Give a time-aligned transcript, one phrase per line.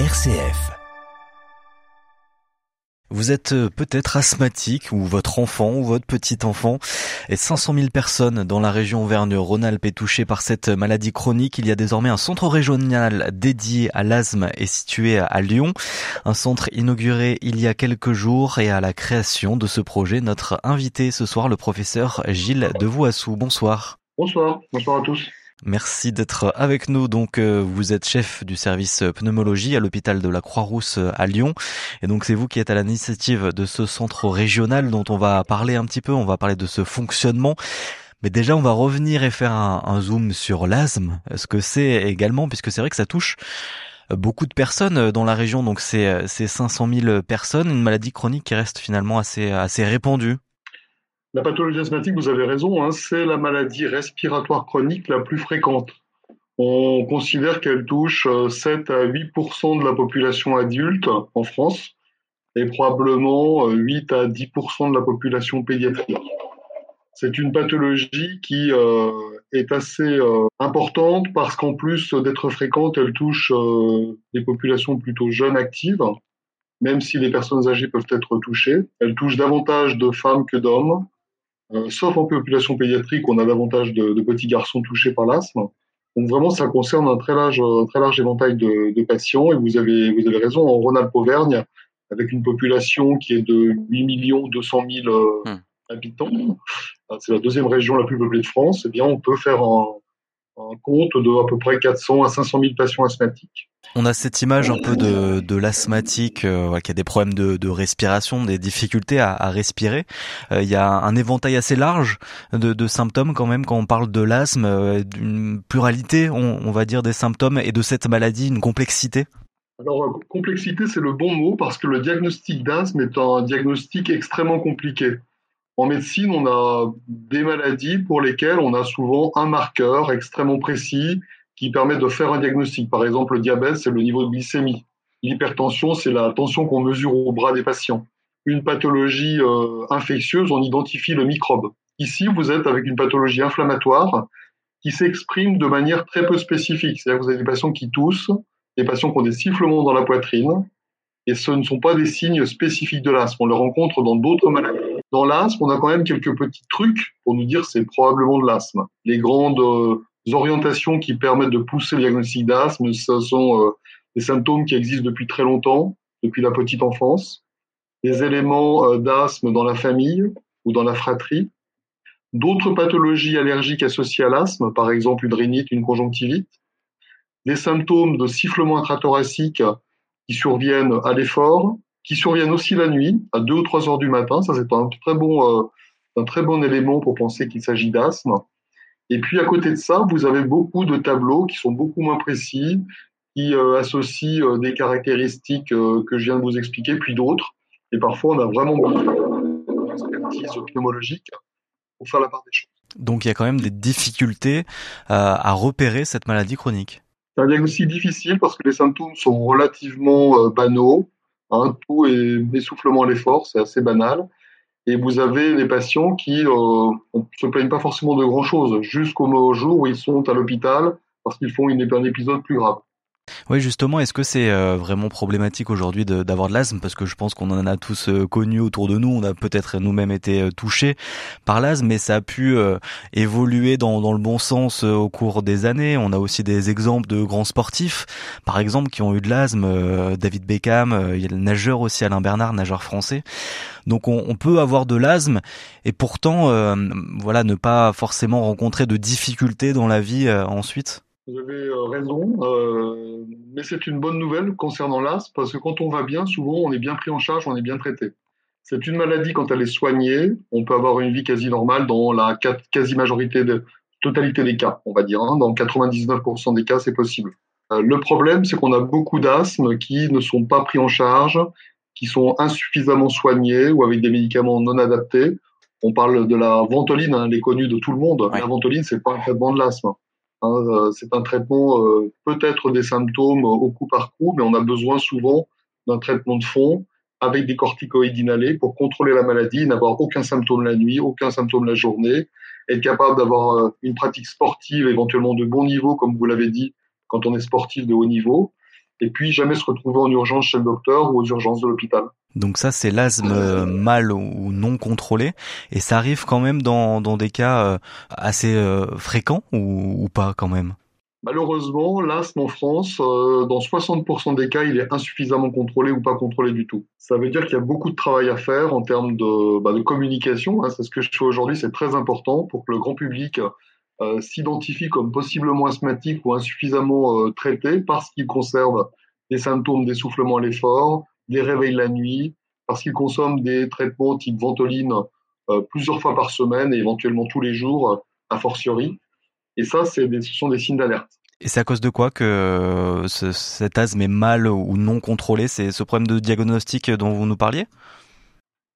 [0.00, 0.72] RCF.
[3.10, 6.80] Vous êtes euh, peut-être asthmatique ou votre enfant ou votre petit-enfant
[7.28, 11.58] et 500 000 personnes dans la région Auvergne-Rhône-Alpes est touchée par cette maladie chronique.
[11.58, 15.72] Il y a désormais un centre régional dédié à l'asthme et situé à Lyon.
[16.24, 20.20] Un centre inauguré il y a quelques jours et à la création de ce projet,
[20.20, 23.36] notre invité ce soir, le professeur Gilles Devouassou.
[23.36, 24.00] Bonsoir.
[24.18, 25.30] Bonsoir, bonsoir à tous.
[25.66, 27.08] Merci d'être avec nous.
[27.08, 31.26] Donc, euh, vous êtes chef du service pneumologie à l'hôpital de la Croix-Rousse euh, à
[31.26, 31.54] Lyon.
[32.02, 35.42] Et donc, c'est vous qui êtes à l'initiative de ce centre régional dont on va
[35.42, 36.12] parler un petit peu.
[36.12, 37.56] On va parler de ce fonctionnement.
[38.22, 42.48] Mais déjà, on va revenir et faire un, zoom sur l'asthme, ce que c'est également,
[42.48, 43.36] puisque c'est vrai que ça touche
[44.10, 45.62] beaucoup de personnes dans la région.
[45.62, 50.36] Donc, c'est 500 000 personnes, une maladie chronique qui reste finalement assez, assez répandue.
[51.34, 55.90] La pathologie asthmatique, vous avez raison, hein, c'est la maladie respiratoire chronique la plus fréquente.
[56.58, 61.96] On considère qu'elle touche 7 euh, à 8% de la population adulte en France
[62.54, 66.16] et probablement 8 euh, à 10% de la population pédiatrique.
[67.14, 69.10] C'est une pathologie qui euh,
[69.52, 70.20] est assez
[70.60, 73.52] importante parce qu'en plus d'être fréquente, elle touche
[74.34, 76.04] des populations plutôt jeunes actives,
[76.80, 78.82] même si les personnes âgées peuvent être touchées.
[79.00, 81.06] Elle touche davantage de femmes que d'hommes.
[81.74, 85.68] Euh, sauf en population pédiatrique, on a davantage de, petits garçons touchés par l'asthme.
[86.16, 89.50] Donc vraiment, ça concerne un très large, très large éventail de, patients.
[89.52, 91.64] Et vous avez, vous avez raison, en Rhône-Alpes-Auvergne,
[92.10, 95.44] avec une population qui est de 8 millions 200 000
[95.88, 96.30] habitants,
[97.10, 99.62] euh, c'est la deuxième région la plus peuplée de France, eh bien, on peut faire
[99.62, 99.86] un,
[100.56, 103.68] un compte de à peu près 400 à 500 000 patients asthmatiques.
[103.96, 107.56] On a cette image un peu de, de l'asthmatique euh, qui a des problèmes de,
[107.56, 110.04] de, respiration, des difficultés à, à respirer.
[110.50, 112.18] Euh, il y a un éventail assez large
[112.52, 116.70] de, de, symptômes quand même quand on parle de l'asthme, euh, d'une pluralité, on, on,
[116.72, 119.26] va dire, des symptômes et de cette maladie, une complexité.
[119.80, 124.60] Alors complexité, c'est le bon mot parce que le diagnostic d'asthme est un diagnostic extrêmement
[124.60, 125.18] compliqué.
[125.76, 131.20] En médecine, on a des maladies pour lesquelles on a souvent un marqueur extrêmement précis
[131.56, 132.88] qui permet de faire un diagnostic.
[132.90, 134.84] Par exemple, le diabète, c'est le niveau de glycémie.
[135.22, 138.06] L'hypertension, c'est la tension qu'on mesure au bras des patients.
[138.44, 141.72] Une pathologie euh, infectieuse, on identifie le microbe.
[141.98, 144.26] Ici, vous êtes avec une pathologie inflammatoire
[144.82, 147.00] qui s'exprime de manière très peu spécifique.
[147.00, 148.30] C'est-à-dire que vous avez des patients qui toussent,
[148.76, 150.68] des patients qui ont des sifflements dans la poitrine,
[151.26, 153.44] et ce ne sont pas des signes spécifiques de l'asthme.
[153.44, 154.83] On les rencontre dans d'autres maladies.
[155.14, 158.46] Dans l'asthme, on a quand même quelques petits trucs pour nous dire c'est probablement de
[158.48, 158.84] l'asthme.
[159.04, 163.70] Les grandes euh, orientations qui permettent de pousser le diagnostic d'asthme, ce sont euh,
[164.16, 167.44] des symptômes qui existent depuis très longtemps, depuis la petite enfance,
[168.02, 170.24] des éléments euh, d'asthme dans la famille
[170.64, 171.48] ou dans la fratrie,
[172.32, 176.48] d'autres pathologies allergiques associées à l'asthme, par exemple une rhinite, une conjonctivite,
[177.46, 179.62] des symptômes de sifflement intrathoracique
[180.28, 184.08] qui surviennent à l'effort, qui surviennent aussi la nuit, à 2 ou 3 heures du
[184.08, 184.42] matin.
[184.42, 185.62] Ça, c'est un très bon, euh,
[186.16, 188.34] un très bon élément pour penser qu'il s'agit d'asthme.
[189.10, 192.16] Et puis, à côté de ça, vous avez beaucoup de tableaux qui sont beaucoup moins
[192.16, 192.80] précis,
[193.34, 197.54] qui euh, associent euh, des caractéristiques que je viens de vous expliquer, puis d'autres.
[197.92, 199.02] Et parfois, on a vraiment besoin
[200.10, 201.26] d'expertise pneumologique
[201.98, 202.70] pour faire la part des choses.
[202.96, 204.64] Donc, il y a quand même des difficultés
[205.08, 207.04] à repérer cette maladie chronique.
[207.36, 211.10] C'est un diagnostic difficile parce que les symptômes sont relativement euh, banaux.
[211.50, 214.28] Hein, tout est essoufflement à l'effort, c'est assez banal.
[214.86, 219.54] Et vous avez des patients qui euh, ne se plaignent pas forcément de grand-chose jusqu'au
[219.54, 222.78] jour où ils sont à l'hôpital parce qu'ils font une, un épisode plus grave.
[223.50, 226.78] Oui, justement, est-ce que c'est euh, vraiment problématique aujourd'hui d'avoir de, l'asthme?
[226.80, 229.34] Parce que je pense qu'on en a tous euh, connu autour de nous, on a
[229.34, 230.96] peut-être nous-mêmes été euh, touchés
[231.44, 232.56] par l'asthme, mais ça a pu
[233.12, 235.96] évoluer dans, le bon sens au cours des années.
[235.96, 238.06] On a aussi des exemples de grands sportifs,
[238.44, 240.16] par exemple, qui ont eu de l'asthme.
[240.16, 243.24] David Beckham, il y a le nageur aussi, Alain Bernard, nageur français.
[243.86, 245.40] Donc on, on peut avoir de l'asthme
[245.84, 246.48] et pourtant,
[247.18, 251.04] voilà, ne pas forcément rencontrer de difficultés dans la vie ensuite.
[251.26, 253.24] Vous avez euh, raison, euh,
[253.54, 256.72] mais c'est une bonne nouvelle concernant l'asthme parce que quand on va bien, souvent on
[256.72, 258.12] est bien pris en charge, on est bien traité.
[258.62, 262.12] C'est une maladie quand elle est soignée, on peut avoir une vie quasi normale dans
[262.12, 262.38] la
[262.70, 263.64] quasi-majorité de
[264.02, 265.22] totalité des cas, on va dire.
[265.22, 265.38] Hein.
[265.38, 267.32] Dans 99% des cas, c'est possible.
[267.72, 271.40] Euh, le problème, c'est qu'on a beaucoup d'asthme qui ne sont pas pris en charge,
[271.94, 275.38] qui sont insuffisamment soignés ou avec des médicaments non adaptés.
[275.82, 278.28] On parle de la ventoline, hein, elle est connue de tout le monde.
[278.32, 279.92] La ventoline, c'est pas un traitement de l'asthme.
[280.44, 284.52] Hein, euh, c'est un traitement euh, peut-être des symptômes au coup par coup, mais on
[284.52, 285.48] a besoin souvent
[285.86, 286.84] d'un traitement de fond
[287.20, 291.64] avec des corticoïdes inhalés pour contrôler la maladie, n'avoir aucun symptôme la nuit, aucun symptôme
[291.64, 292.28] la journée,
[292.68, 296.74] être capable d'avoir euh, une pratique sportive éventuellement de bon niveau, comme vous l'avez dit,
[297.06, 298.52] quand on est sportif de haut niveau,
[299.00, 302.04] et puis jamais se retrouver en urgence chez le docteur ou aux urgences de l'hôpital.
[302.36, 305.32] Donc ça, c'est l'asthme mal ou non contrôlé,
[305.70, 307.78] et ça arrive quand même dans, dans des cas euh,
[308.10, 310.74] assez euh, fréquents ou, ou pas quand même?
[311.24, 316.14] Malheureusement, l'asthme en France, euh, dans 60% des cas, il est insuffisamment contrôlé ou pas
[316.16, 316.84] contrôlé du tout.
[316.98, 319.72] Ça veut dire qu'il y a beaucoup de travail à faire en termes de, bah,
[319.72, 320.62] de communication.
[320.64, 320.68] Hein.
[320.68, 323.40] C'est ce que je fais aujourd'hui, c'est très important pour que le grand public
[324.00, 328.88] euh, s'identifie comme possiblement asthmatique ou insuffisamment euh, traité parce qu'il conserve
[329.30, 332.34] des symptômes d'essoufflement à l'effort, des réveils la nuit,
[332.66, 334.92] parce qu'il consomme des traitements type ventoline
[335.48, 338.98] euh, plusieurs fois par semaine et éventuellement tous les jours, a fortiori.
[339.56, 341.10] Et ça, des, ce sont des signes d'alerte.
[341.40, 345.46] Et c'est à cause de quoi que ce, cet asthme est mal ou non contrôlé?
[345.46, 347.66] C'est ce problème de diagnostic dont vous nous parliez?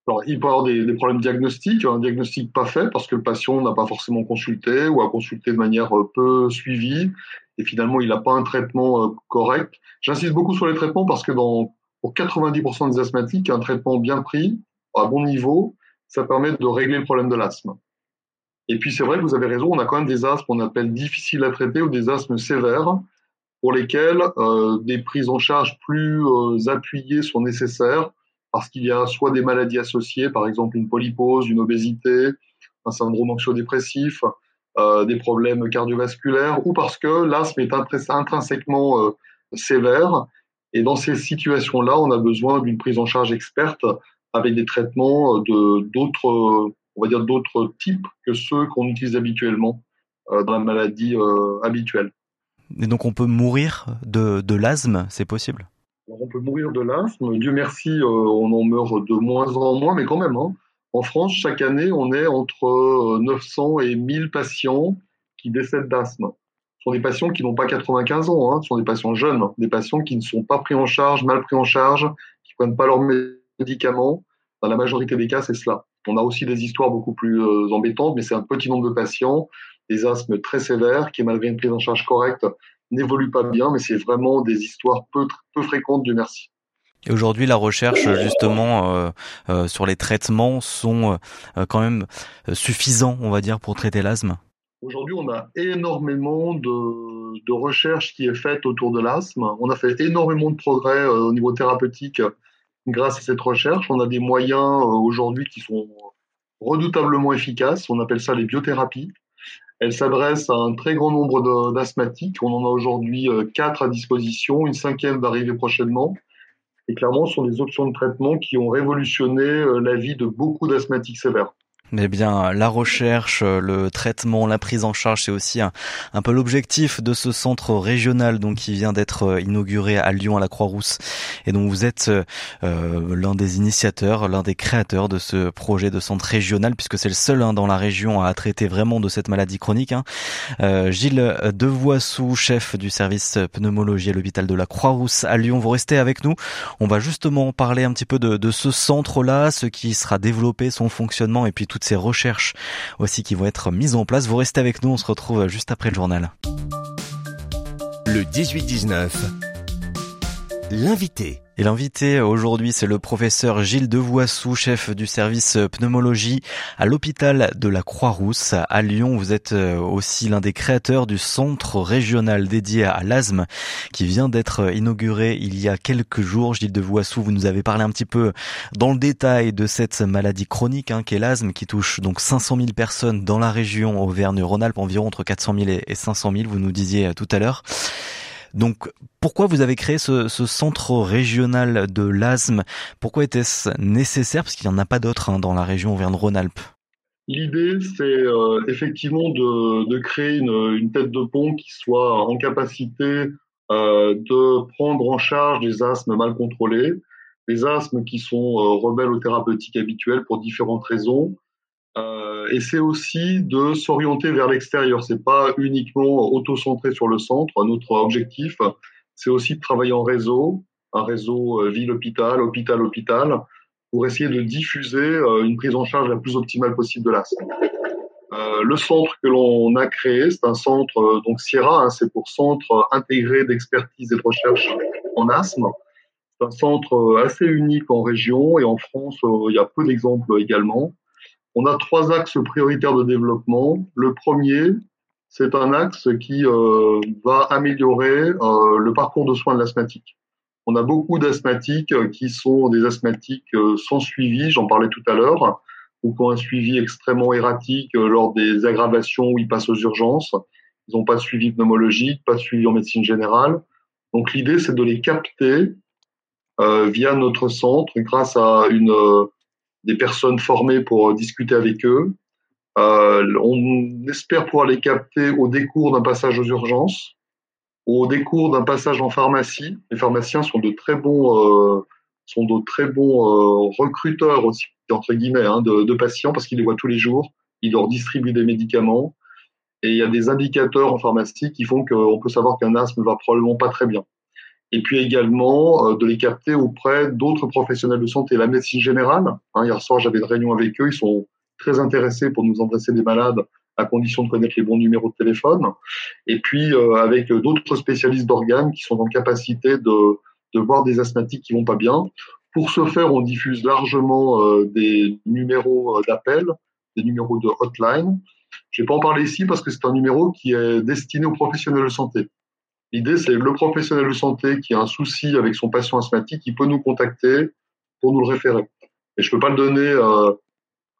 [0.08, 3.14] Alors, il peut y avoir des, des, problèmes diagnostiques, un diagnostic pas fait parce que
[3.14, 7.12] le patient n'a pas forcément consulté ou a consulté de manière euh, peu suivie
[7.58, 9.74] et finalement il n'a pas un traitement euh, correct.
[10.00, 14.22] J'insiste beaucoup sur les traitements parce que dans, pour 90% des asthmatiques, un traitement bien
[14.22, 14.58] pris,
[14.94, 15.76] à bon niveau,
[16.06, 17.74] ça permet de régler le problème de l'asthme.
[18.68, 20.60] Et puis c'est vrai que vous avez raison, on a quand même des asthmes qu'on
[20.60, 22.98] appelle difficiles à traiter ou des asthmes sévères
[23.60, 26.24] pour lesquels euh, des prises en charge plus
[26.66, 28.10] appuyées sont nécessaires
[28.52, 32.30] parce qu'il y a soit des maladies associées, par exemple une polypose, une obésité,
[32.84, 34.22] un syndrome anxio-dépressif,
[34.78, 39.10] euh, des problèmes cardiovasculaires, ou parce que l'asthme est intrinsèquement euh,
[39.54, 40.26] sévère.
[40.72, 43.84] Et dans ces situations-là, on a besoin d'une prise en charge experte
[44.32, 49.82] avec des traitements de d'autres on va dire, d'autres types que ceux qu'on utilise habituellement
[50.32, 52.12] euh, dans la maladie euh, habituelle.
[52.78, 55.68] Et donc on peut mourir de, de l'asthme, c'est possible?
[56.10, 57.38] On peut mourir de l'asthme.
[57.38, 60.36] Dieu merci, euh, on en meurt de moins en moins, mais quand même.
[60.36, 60.54] Hein.
[60.94, 64.96] En France, chaque année, on est entre 900 et 1000 patients
[65.36, 66.28] qui décèdent d'asthme.
[66.78, 68.62] Ce sont des patients qui n'ont pas 95 ans, hein.
[68.62, 71.42] ce sont des patients jeunes, des patients qui ne sont pas pris en charge, mal
[71.42, 72.08] pris en charge,
[72.44, 73.02] qui ne prennent pas leurs
[73.58, 74.24] médicaments.
[74.62, 75.84] Dans la majorité des cas, c'est cela.
[76.06, 78.94] On a aussi des histoires beaucoup plus euh, embêtantes, mais c'est un petit nombre de
[78.94, 79.48] patients,
[79.90, 82.46] des asthmes très sévères qui, malgré une prise en charge correcte,
[82.90, 86.50] n'évoluent pas bien, mais c'est vraiment des histoires peu, peu fréquentes, Dieu merci.
[87.06, 89.10] Et aujourd'hui, la recherche justement euh,
[89.48, 91.18] euh, sur les traitements sont
[91.56, 92.06] euh, quand même
[92.52, 94.36] suffisants, on va dire, pour traiter l'asthme?
[94.82, 99.44] Aujourd'hui, on a énormément de, de recherche qui est faite autour de l'asthme.
[99.60, 102.20] On a fait énormément de progrès au niveau thérapeutique
[102.90, 105.88] grâce à cette recherche, on a des moyens aujourd'hui qui sont
[106.60, 107.88] redoutablement efficaces.
[107.90, 109.12] On appelle ça les biothérapies.
[109.80, 112.42] Elles s'adressent à un très grand nombre d'asthmatiques.
[112.42, 114.66] On en a aujourd'hui euh, quatre à disposition.
[114.66, 116.14] Une cinquième va prochainement.
[116.88, 120.26] Et clairement, ce sont des options de traitement qui ont révolutionné euh, la vie de
[120.26, 121.52] beaucoup d'asthmatiques sévères.
[121.92, 125.72] Mais bien, la recherche, le traitement, la prise en charge, c'est aussi un,
[126.22, 130.40] peu l'objectif de ce centre régional donc qui vient d'être euh, inauguré à Lyon à
[130.40, 130.98] la Croix-Rousse.
[131.46, 132.10] Et donc vous êtes
[132.64, 137.08] euh, l'un des initiateurs, l'un des créateurs de ce projet de centre régional, puisque c'est
[137.08, 139.92] le seul hein, dans la région à traiter vraiment de cette maladie chronique.
[139.92, 140.04] Hein.
[140.60, 145.70] Euh, Gilles Devoissou, chef du service pneumologie à l'hôpital de la Croix-Rousse à Lyon, vous
[145.70, 146.34] restez avec nous.
[146.80, 150.70] On va justement parler un petit peu de, de ce centre-là, ce qui sera développé,
[150.70, 152.54] son fonctionnement et puis tout ces recherches
[152.98, 154.26] aussi qui vont être mises en place.
[154.26, 156.32] Vous restez avec nous, on se retrouve juste après le journal.
[158.06, 159.10] Le 18-19,
[160.70, 161.42] l'invité.
[161.60, 166.40] Et l'invité aujourd'hui, c'est le professeur Gilles Devoissou, chef du service pneumologie
[166.76, 169.16] à l'hôpital de la Croix-Rousse à Lyon.
[169.16, 173.46] Vous êtes euh, aussi l'un des créateurs du centre régional dédié à l'asthme
[173.92, 176.54] qui vient d'être inauguré il y a quelques jours.
[176.54, 178.32] Gilles Devoissou, vous nous avez parlé un petit peu
[178.76, 182.68] dans le détail de cette maladie chronique hein, qu'est l'asthme qui touche donc 500 000
[182.68, 187.14] personnes dans la région Auvergne-Rhône-Alpes, environ entre 400 000 et 500 000, vous nous disiez
[187.14, 187.64] tout à l'heure.
[188.54, 188.90] Donc,
[189.20, 192.62] pourquoi vous avez créé ce, ce centre régional de l'asthme?
[193.00, 194.44] Pourquoi était-ce nécessaire?
[194.44, 196.60] Parce qu'il n'y en a pas d'autres hein, dans la région Auvergne-Rhône-Alpes.
[197.28, 203.26] L'idée, c'est euh, effectivement de, créer une, une, tête de pont qui soit en capacité
[203.70, 206.94] euh, de prendre en charge des asthmes mal contrôlés,
[207.46, 211.36] des asthmes qui sont euh, rebelles aux thérapeutiques habituelles pour différentes raisons,
[211.98, 215.02] euh, et c'est aussi de s'orienter vers l'extérieur.
[215.02, 217.64] C'est pas uniquement auto-centré sur le centre.
[217.64, 218.56] Notre objectif,
[219.14, 223.40] c'est aussi de travailler en réseau, un réseau euh, ville-hôpital, hôpital-hôpital,
[223.90, 227.46] pour essayer de diffuser euh, une prise en charge la plus optimale possible de l'asthme.
[228.60, 232.88] Le centre que l'on a créé, c'est un centre, donc Sierra, hein, c'est pour Centre
[232.90, 234.68] intégré d'expertise et de recherche
[235.16, 235.66] en asthme.
[236.38, 240.40] C'est un centre assez unique en région et en France, il y a peu d'exemples
[240.40, 240.92] également.
[241.60, 243.84] On a trois axes prioritaires de développement.
[243.96, 244.74] Le premier,
[245.28, 250.16] c'est un axe qui euh, va améliorer euh, le parcours de soins de l'asthmatique.
[250.66, 253.50] On a beaucoup d'asthmatiques qui sont des asthmatiques
[253.88, 255.60] sans suivi, j'en parlais tout à l'heure,
[256.04, 260.36] ou qui ont un suivi extrêmement erratique lors des aggravations où ils passent aux urgences.
[260.86, 263.60] Ils n'ont pas de suivi pneumologique, pas de suivi en médecine générale.
[264.14, 265.72] Donc l'idée, c'est de les capter
[266.60, 269.24] euh, via notre centre grâce à une, euh,
[269.88, 272.14] des personnes formées pour discuter avec eux.
[272.78, 277.16] Euh, on espère pouvoir les capter au décours d'un passage aux urgences,
[277.86, 279.76] au décours d'un passage en pharmacie.
[279.90, 281.84] Les pharmaciens sont de très bons,
[282.94, 287.32] bons recruteurs aussi entre guillemets hein, de, patients parce qu'ils les voient tous les jours.
[287.62, 289.16] Ils leur distribuent des médicaments
[289.82, 293.02] et il y a des indicateurs en pharmacie qui font qu'on peut savoir qu'un asthme
[293.04, 294.04] va probablement pas très bien
[294.72, 299.24] et puis également euh, de les capter auprès d'autres professionnels de santé, la médecine générale.
[299.54, 301.26] Hein, hier soir, j'avais une réunion avec eux, ils sont
[301.58, 303.40] très intéressés pour nous adresser des malades
[303.76, 305.62] à condition de connaître les bons numéros de téléphone.
[306.26, 310.18] Et puis euh, avec d'autres spécialistes d'organes qui sont en capacité de,
[310.54, 312.06] de voir des asthmatiques qui vont pas bien.
[312.52, 316.44] Pour ce faire, on diffuse largement euh, des numéros d'appel,
[316.96, 318.20] des numéros de hotline.
[318.70, 321.32] Je vais pas en parler ici parce que c'est un numéro qui est destiné aux
[321.32, 322.28] professionnels de santé.
[322.92, 326.54] L'idée, c'est le professionnel de santé qui a un souci avec son patient asthmatique, il
[326.54, 327.50] peut nous contacter
[328.00, 328.62] pour nous le référer.
[329.16, 330.32] Et je peux pas le donner euh,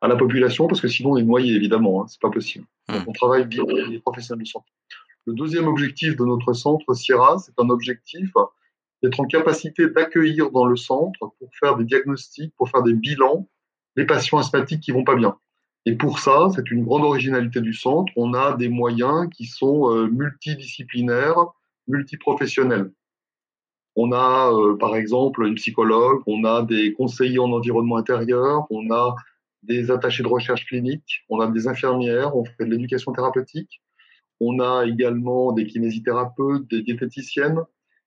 [0.01, 2.03] à la population parce que sinon on est noyé, évidemment.
[2.03, 2.67] Hein, c'est pas possible.
[2.89, 2.99] Hmm.
[2.99, 4.71] Donc, on travaille bien avec les professionnels de santé.
[5.27, 8.33] Le deuxième objectif de notre centre, Sierra, c'est un objectif
[9.03, 13.47] d'être en capacité d'accueillir dans le centre pour faire des diagnostics, pour faire des bilans,
[13.97, 15.37] les patients asthmatiques qui vont pas bien.
[15.87, 18.13] Et pour ça, c'est une grande originalité du centre.
[18.17, 21.47] On a des moyens qui sont euh, multidisciplinaires,
[21.89, 22.93] multiprofessionnels.
[23.97, 28.91] On a euh, par exemple une psychologue, on a des conseillers en environnement intérieur, on
[28.93, 29.17] a
[29.65, 33.83] des attachés de recherche clinique, on a des infirmières, on fait de l'éducation thérapeutique,
[34.41, 37.59] on a également des kinésithérapeutes, des diététiciennes,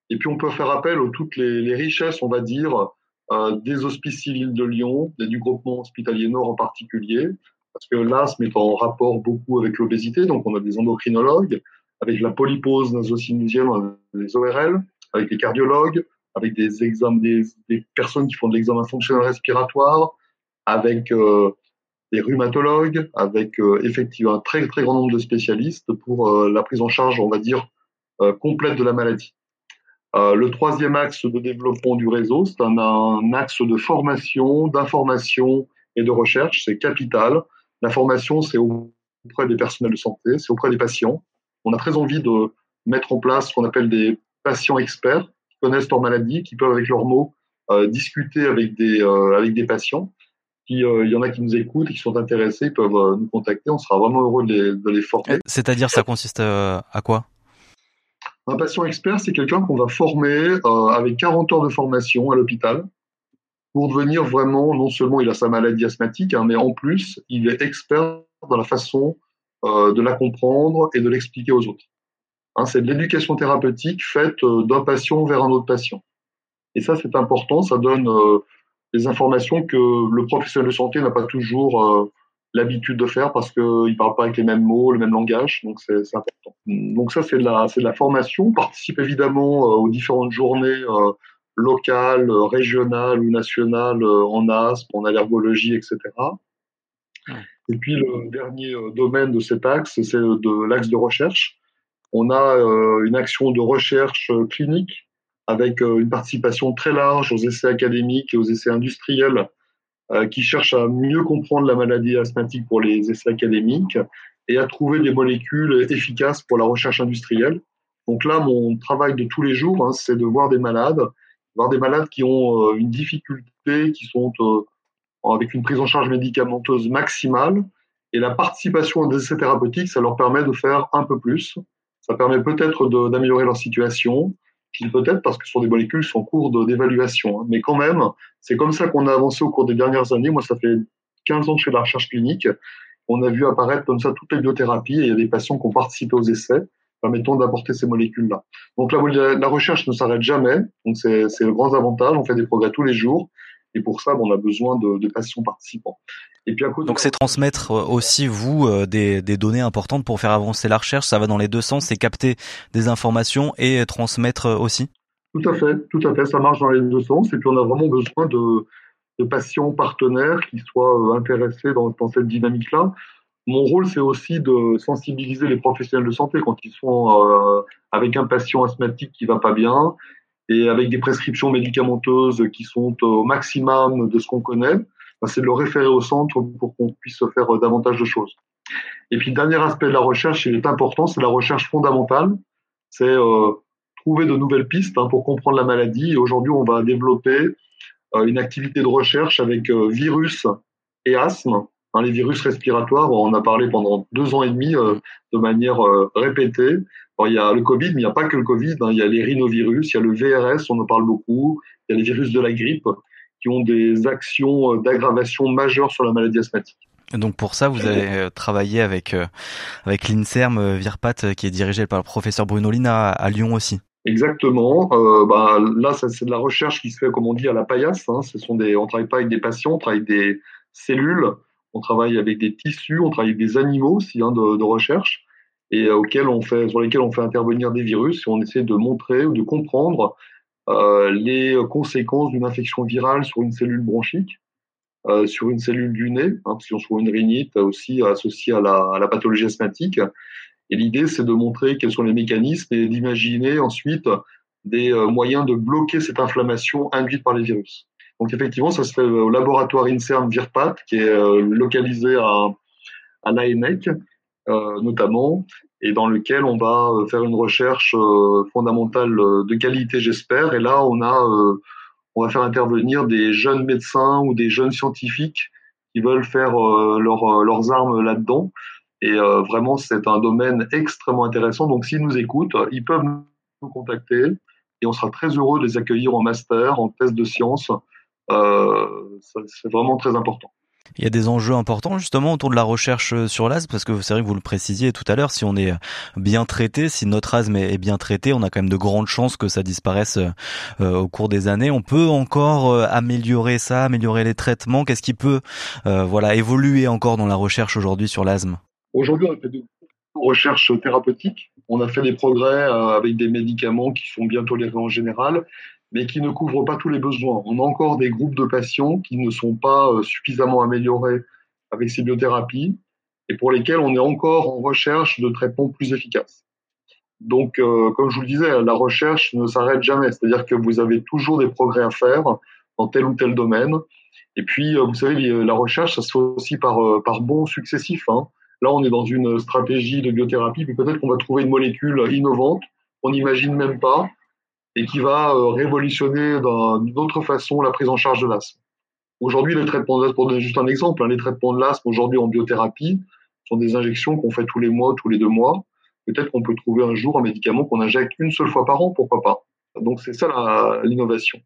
[0.09, 2.89] et puis on peut faire appel à toutes les, richesses, on va dire,
[3.31, 7.27] euh, des hospices civils de Lyon, du groupement hospitalier Nord en particulier,
[7.73, 11.61] parce que l'asthme est en rapport beaucoup avec l'obésité, donc on a des endocrinologues,
[12.01, 16.05] avec la polypose nasocinusienne, les ORL, avec les cardiologues,
[16.36, 20.12] avec des examens, des, des personnes qui font de l'examen fonctionnel respiratoire,
[20.65, 21.51] avec euh,
[22.12, 26.63] des rhumatologues, avec euh, effectivement un très très grand nombre de spécialistes pour euh, la
[26.63, 27.67] prise en charge, on va dire,
[28.22, 29.34] euh, complète de la maladie.
[30.13, 36.03] le troisième axe de développement du réseau, c'est un, un, axe de formation, d'information et
[36.03, 37.41] de recherche, c'est capital.
[37.81, 41.24] La formation, c'est auprès des personnels de santé, c'est auprès des patients
[41.65, 42.53] on a très envie de
[42.85, 46.71] mettre en place ce qu'on appelle des patients experts qui connaissent leur maladie, qui peuvent
[46.71, 47.35] avec leurs mots
[47.69, 50.11] euh, discuter avec des, euh, avec des patients.
[50.67, 52.91] Qui, euh, il y en a qui nous écoutent et qui sont intéressés, ils peuvent
[52.91, 53.69] nous contacter.
[53.69, 55.39] On sera vraiment heureux de les, de les former.
[55.45, 57.25] C'est-à-dire, ça consiste à quoi?
[58.47, 60.57] Un patient expert, c'est quelqu'un qu'on va former
[60.93, 62.85] avec 40 heures de formation à l'hôpital
[63.73, 67.47] pour devenir vraiment, non seulement il a sa maladie asthmatique, hein, mais en plus, il
[67.47, 69.17] est expert dans la façon
[69.63, 71.85] euh, de la comprendre et de l'expliquer aux autres.
[72.55, 76.03] Hein, c'est de l'éducation thérapeutique faite euh, d'un patient vers un autre patient.
[76.73, 78.39] Et ça, c'est important, ça donne euh,
[78.91, 82.11] des informations que le professionnel de santé n'a pas toujours
[82.53, 85.61] l'habitude de faire parce qu'il ne parle pas avec les mêmes mots, le même langage,
[85.63, 86.55] donc c'est important.
[86.65, 88.47] Donc ça, c'est de, la, de la formation.
[88.47, 90.83] On participe évidemment aux différentes journées
[91.55, 95.97] locales, régionales ou nationales en asthme, en allergologie, etc.
[97.69, 101.57] Et puis le dernier euh, domaine de cet axe, c'est de l'axe de recherche.
[102.11, 105.07] On a euh, une action de recherche euh, clinique
[105.47, 109.49] avec une participation très large aux essais académiques et aux essais industriels
[110.29, 113.97] qui cherchent à mieux comprendre la maladie asthmatique pour les essais académiques
[114.47, 117.59] et à trouver des molécules efficaces pour la recherche industrielle.
[118.07, 121.01] Donc là, mon travail de tous les jours, hein, c'est de voir des malades,
[121.55, 124.31] voir des malades qui ont une difficulté, qui sont
[125.23, 127.63] avec une prise en charge médicamenteuse maximale.
[128.13, 131.57] Et la participation à des essais thérapeutiques, ça leur permet de faire un peu plus.
[132.01, 134.35] Ça permet peut-être d'améliorer leur situation.
[134.91, 137.41] Peut-être parce que ce sont des molécules qui sont en cours d'évaluation.
[137.41, 137.45] Hein.
[137.49, 138.01] Mais quand même,
[138.39, 140.29] c'est comme ça qu'on a avancé au cours des dernières années.
[140.29, 140.75] Moi, ça fait
[141.25, 142.47] 15 ans que je fais de la recherche clinique.
[143.07, 145.59] On a vu apparaître comme ça toutes les biothérapies et il y a des patients
[145.59, 146.61] qui ont participé aux essais
[147.01, 148.43] permettant d'apporter ces molécules-là.
[148.77, 150.57] Donc la, la, recherche ne s'arrête jamais.
[150.85, 152.15] Donc c'est le grand avantage.
[152.15, 153.29] On fait des progrès tous les jours.
[153.73, 155.99] Et pour ça, on a besoin de, de patients participants.
[156.47, 160.31] Et puis Donc c'est transmettre euh, aussi vous euh, des, des, données importantes pour faire
[160.31, 161.05] avancer la recherche.
[161.05, 162.35] Ça va dans les deux sens, c'est capter
[162.73, 164.89] des informations et transmettre euh, aussi.
[165.33, 166.25] Tout à fait, tout à fait.
[166.25, 167.31] Ça marche dans les deux sens.
[167.31, 168.65] Et puis on a vraiment besoin de,
[169.19, 172.91] de patients partenaires qui soient intéressés dans, dans cette dynamique-là.
[173.47, 177.61] Mon rôle, c'est aussi de sensibiliser les professionnels de santé quand ils sont euh,
[177.91, 179.95] avec un patient asthmatique qui va pas bien
[180.51, 184.75] et avec des prescriptions médicamenteuses qui sont au maximum de ce qu'on connaît.
[185.22, 188.36] Ben, c'est de le référer au centre pour qu'on puisse faire davantage de choses.
[189.12, 192.31] Et puis, dernier aspect de la recherche, il est important, c'est la recherche fondamentale.
[192.89, 193.51] C'est euh,
[193.98, 196.17] trouver de nouvelles pistes hein, pour comprendre la maladie.
[196.17, 197.55] Aujourd'hui, on va développer
[198.15, 200.48] euh, une activité de recherche avec euh, virus
[201.05, 201.65] et asthme.
[201.93, 204.95] Hein, les virus respiratoires, on en a parlé pendant deux ans et demi euh,
[205.33, 205.79] de manière
[206.15, 206.77] répétée.
[207.25, 208.75] il y a le Covid, mais il n'y a pas que le Covid.
[208.81, 211.60] Hein, il y a les rhinovirus, il y a le VRS, on en parle beaucoup.
[211.88, 212.88] Il y a les virus de la grippe
[213.41, 216.77] qui ont des actions d'aggravation majeures sur la maladie asthmatique.
[217.13, 219.15] Donc pour ça, vous avez travaillé avec
[219.86, 223.81] avec l'Inserm Virpat, qui est dirigé par le professeur Bruno Lina à Lyon aussi.
[224.05, 224.89] Exactement.
[224.93, 227.63] Euh, bah, là, c'est de la recherche qui se fait, comme on dit, à la
[227.63, 228.07] paillasse.
[228.10, 228.21] Hein.
[228.24, 230.39] Ce sont des, on travaille pas avec des patients, on travaille avec des
[230.74, 231.27] cellules,
[231.73, 235.25] on travaille avec des tissus, on travaille avec des animaux aussi hein, de, de, recherche,
[235.71, 238.63] et euh, auxquels on fait, sur lesquels on fait intervenir des virus, et on essaie
[238.63, 240.15] de montrer ou de comprendre
[240.69, 244.39] euh, les conséquences d'une infection virale sur une cellule bronchique,
[245.07, 248.61] euh, sur une cellule du nez, hein, si on trouve une rhinite aussi associée à
[248.61, 249.99] la, à la pathologie asthmatique,
[250.69, 254.07] et l'idée, c'est de montrer quels sont les mécanismes et d'imaginer ensuite
[254.63, 257.89] des moyens de bloquer cette inflammation induite par les virus.
[258.21, 262.47] Donc effectivement, ça se fait au laboratoire INSERM Virpat, qui est euh, localisé à,
[263.23, 263.89] à l'AENEC
[264.47, 265.45] euh, notamment,
[265.81, 267.95] et dans lequel on va faire une recherche
[268.53, 270.53] fondamentale de qualité, j'espère.
[270.53, 271.57] Et là, on a,
[272.15, 275.49] on va faire intervenir des jeunes médecins ou des jeunes scientifiques
[275.93, 278.51] qui veulent faire leur, leurs armes là-dedans.
[279.01, 281.67] Et euh, vraiment, c'est un domaine extrêmement intéressant.
[281.67, 284.23] Donc, s'ils nous écoutent, ils peuvent nous contacter
[284.81, 287.71] et on sera très heureux de les accueillir en master, en test de sciences.
[288.29, 290.51] Euh, c'est vraiment très important.
[290.97, 293.85] Il y a des enjeux importants justement autour de la recherche euh, sur l'asthme, parce
[293.85, 295.73] que c'est vrai que vous le précisiez tout à l'heure, si on est
[296.17, 299.37] bien traité, si notre asthme est bien traité, on a quand même de grandes chances
[299.37, 300.19] que ça disparaisse
[300.81, 301.71] euh, au cours des années.
[301.71, 304.83] On peut encore euh, améliorer ça, améliorer les traitements.
[304.83, 305.41] Qu'est-ce qui peut,
[305.85, 308.57] voilà, évoluer encore dans la recherche aujourd'hui sur l'asthme
[308.93, 309.63] Aujourd'hui, on a fait de
[310.15, 311.51] recherches thérapeutiques.
[311.69, 315.46] On a fait des progrès euh, avec des médicaments qui sont bien tolérés en général,
[315.91, 317.41] mais qui ne couvrent pas tous les besoins.
[317.45, 321.21] On a encore des groupes de patients qui ne sont pas euh, suffisamment améliorés
[321.71, 322.77] avec ces biothérapies
[323.29, 326.45] et pour lesquels on est encore en recherche de traitements plus efficaces.
[327.19, 330.11] Donc, euh, comme je vous le disais, la recherche ne s'arrête jamais.
[330.11, 332.23] C'est-à-dire que vous avez toujours des progrès à faire
[332.77, 333.75] dans tel ou tel domaine.
[334.35, 338.05] Et puis, vous savez, la recherche, ça se fait aussi par, par bons successifs.
[338.07, 338.27] Hein.
[338.61, 342.03] Là, on est dans une stratégie de biothérapie, puis peut-être qu'on va trouver une molécule
[342.11, 342.61] innovante,
[343.03, 344.09] on n'imagine même pas,
[344.75, 348.60] et qui va euh, révolutionner d'une autre façon la prise en charge de l'asthme.
[349.20, 351.88] Aujourd'hui, les traitements de l'asthme, pour donner juste un exemple, hein, les traitements de l'asthme
[351.90, 353.00] aujourd'hui en biothérapie
[353.46, 355.64] sont des injections qu'on fait tous les mois, tous les deux mois.
[356.07, 358.92] Peut-être qu'on peut trouver un jour un médicament qu'on injecte une seule fois par an,
[358.92, 359.46] pourquoi pas.
[359.79, 361.40] Donc c'est ça l'innovation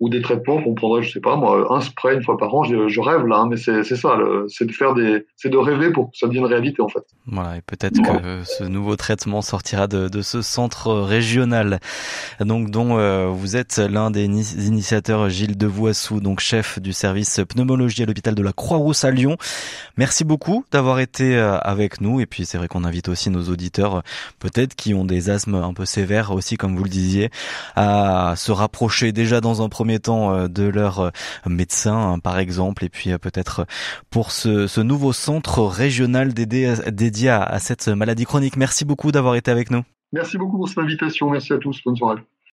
[0.00, 2.64] ou des traitements qu'on prendrait, je sais pas moi, un spray une fois par an.
[2.64, 5.92] Je, je rêve là, hein, mais c'est ça, c'est de faire des, c'est de rêver
[5.92, 7.04] pour que ça devienne réalité en fait.
[7.26, 11.78] Voilà, et peut-être que ce nouveau traitement sortira de, de ce centre régional,
[12.40, 18.02] donc dont euh, vous êtes l'un des initiateurs, Gilles Devoissou, donc chef du service pneumologie
[18.02, 19.36] à l'hôpital de la Croix-Rousse à Lyon.
[19.96, 23.44] Merci beaucoup d'avoir été euh, avec nous, et puis c'est vrai qu'on invite aussi nos
[23.44, 24.02] auditeurs,
[24.40, 27.30] peut-être qui ont des asthmes un peu sévères aussi, comme vous le disiez,
[27.76, 31.10] à se rapprocher déjà dans un premier premier euh, de leur euh,
[31.46, 33.66] médecin, hein, par exemple, et puis euh, peut-être
[34.08, 38.56] pour ce, nouveau centre régional dédié, dédié à cette maladie chronique.
[38.56, 39.82] Merci beaucoup d'avoir été avec nous.
[40.12, 41.28] Merci beaucoup pour cette invitation.
[41.30, 41.80] Merci à tous.
[41.84, 42.22] Bonne soirée.